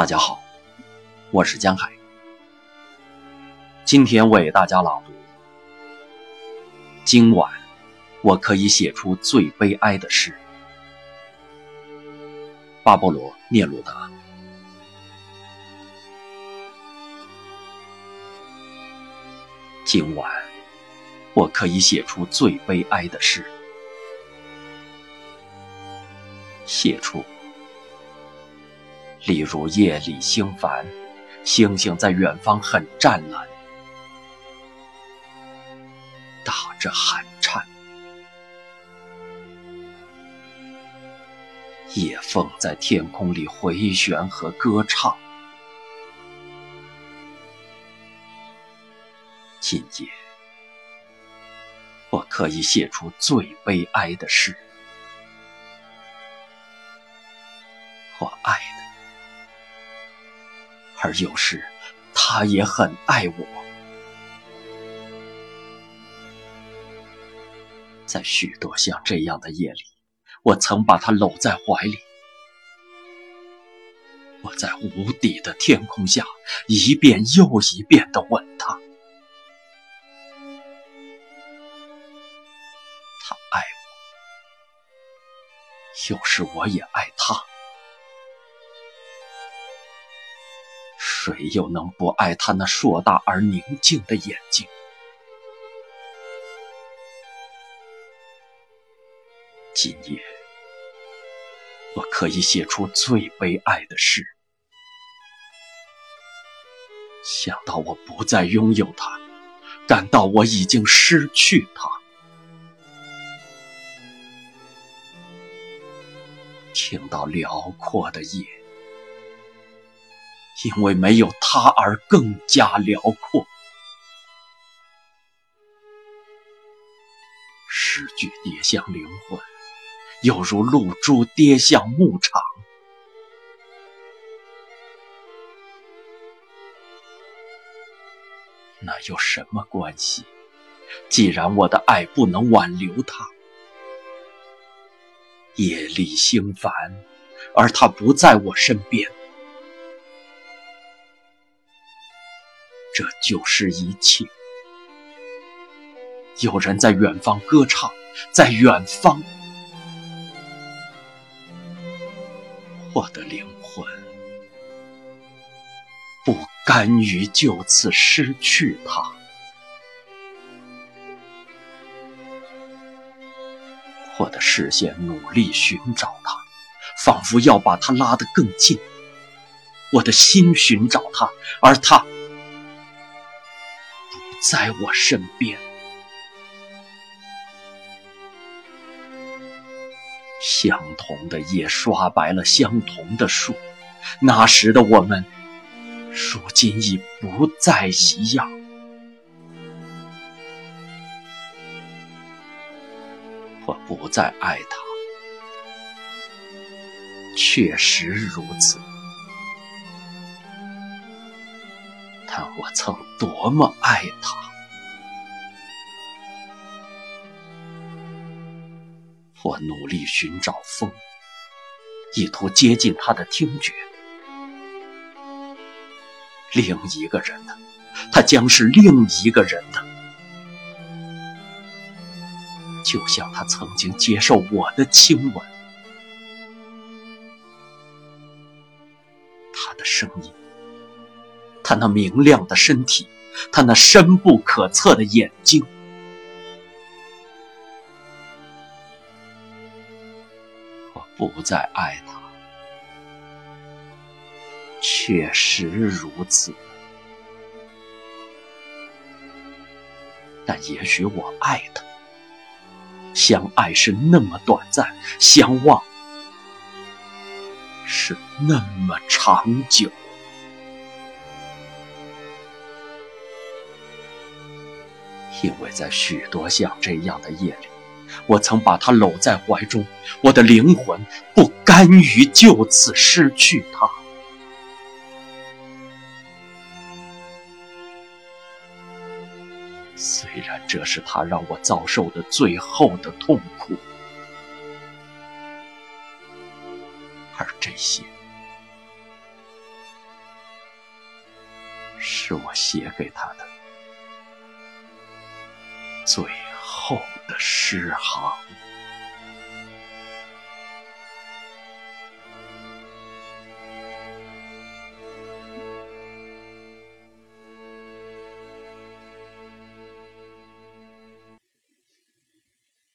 [0.00, 0.42] 大家好，
[1.30, 1.92] 我是江海，
[3.84, 5.12] 今天为大家朗读。
[7.04, 7.52] 今晚，
[8.22, 10.34] 我可以写出最悲哀的诗。
[12.82, 14.10] 巴勃罗·聂鲁达。
[19.84, 20.32] 今晚，
[21.34, 23.44] 我可以写出最悲哀的诗，
[26.64, 27.22] 写出。
[29.26, 30.86] 例如夜里星繁，
[31.44, 33.46] 星星在远方很湛蓝，
[36.42, 37.62] 打着寒颤；
[41.94, 45.14] 夜风在天空里回旋和歌唱。
[49.60, 50.08] 今夜，
[52.08, 54.56] 我可以写出最悲哀的诗，
[58.18, 58.49] 我爱。
[61.02, 61.64] 而有时，
[62.14, 63.46] 他也很爱我。
[68.06, 69.82] 在许多像这样的夜里，
[70.42, 71.98] 我曾把他搂在怀里。
[74.42, 76.24] 我在无底的天空下，
[76.66, 78.78] 一遍又一遍的吻他。
[83.22, 83.64] 他爱我，
[86.10, 87.44] 有时我也爱他。
[91.22, 94.66] 谁又能不爱他那硕大而宁静的眼睛？
[99.74, 100.18] 今夜，
[101.94, 104.24] 我可以写出最悲哀的诗。
[107.22, 109.20] 想到我不再拥有他，
[109.86, 111.86] 感到我已经失去他，
[116.72, 118.59] 听到辽阔的夜。
[120.62, 123.46] 因为没有他而更加辽阔，
[127.66, 129.40] 诗句跌向灵魂，
[130.22, 132.42] 犹如露珠跌向牧场。
[138.80, 140.24] 那有什么关系？
[141.08, 143.26] 既然我的爱不能挽留他，
[145.54, 146.72] 夜里星繁，
[147.54, 149.10] 而他不在我身边。
[153.00, 154.26] 这就是一切。
[156.40, 157.90] 有人在远方歌唱，
[158.30, 159.22] 在远方，
[162.92, 163.86] 我的灵魂
[166.26, 169.10] 不甘于就此失去他。
[174.18, 176.36] 我的视线努力寻找他，
[177.02, 178.78] 仿佛要把他拉得更近。
[179.90, 181.30] 我的心寻找他，
[181.62, 182.04] 而他。
[184.40, 185.58] 在我身边，
[190.40, 193.54] 相同的夜刷白了相同的树。
[194.20, 195.24] 那时的我们，
[196.10, 198.50] 如今已不再一样。
[203.66, 204.78] 我不再爱他，
[207.36, 208.78] 确实如此。
[212.32, 214.38] 但我曾多么爱他！
[219.42, 220.92] 我努力寻找风，
[222.14, 223.72] 意图接近他的听觉。
[226.52, 227.58] 另一个人的，
[228.12, 229.84] 他将是另一个人的，
[232.84, 235.44] 就像他曾经接受我的亲吻。
[239.52, 240.32] 他的声音。
[241.62, 243.06] 他那明亮的身体，
[243.52, 245.64] 他那深不可测的眼睛，
[250.92, 252.20] 我不再爱他，
[254.80, 256.52] 确实如此。
[260.46, 261.84] 但也许我爱他，
[263.14, 265.80] 相爱是那么短暂，相望
[267.86, 269.88] 是那么长久。
[275.42, 277.68] 因为在许多像这样的夜里，
[278.26, 279.86] 我曾把他搂在怀中，
[280.20, 281.00] 我的灵魂
[281.34, 283.88] 不甘于就此失去他。
[289.96, 293.74] 虽然这是他让我遭受的最后的痛苦，
[297.36, 298.02] 而这些
[301.98, 303.46] 是我写给他的
[306.12, 306.24] 最
[306.60, 308.32] 后的诗行。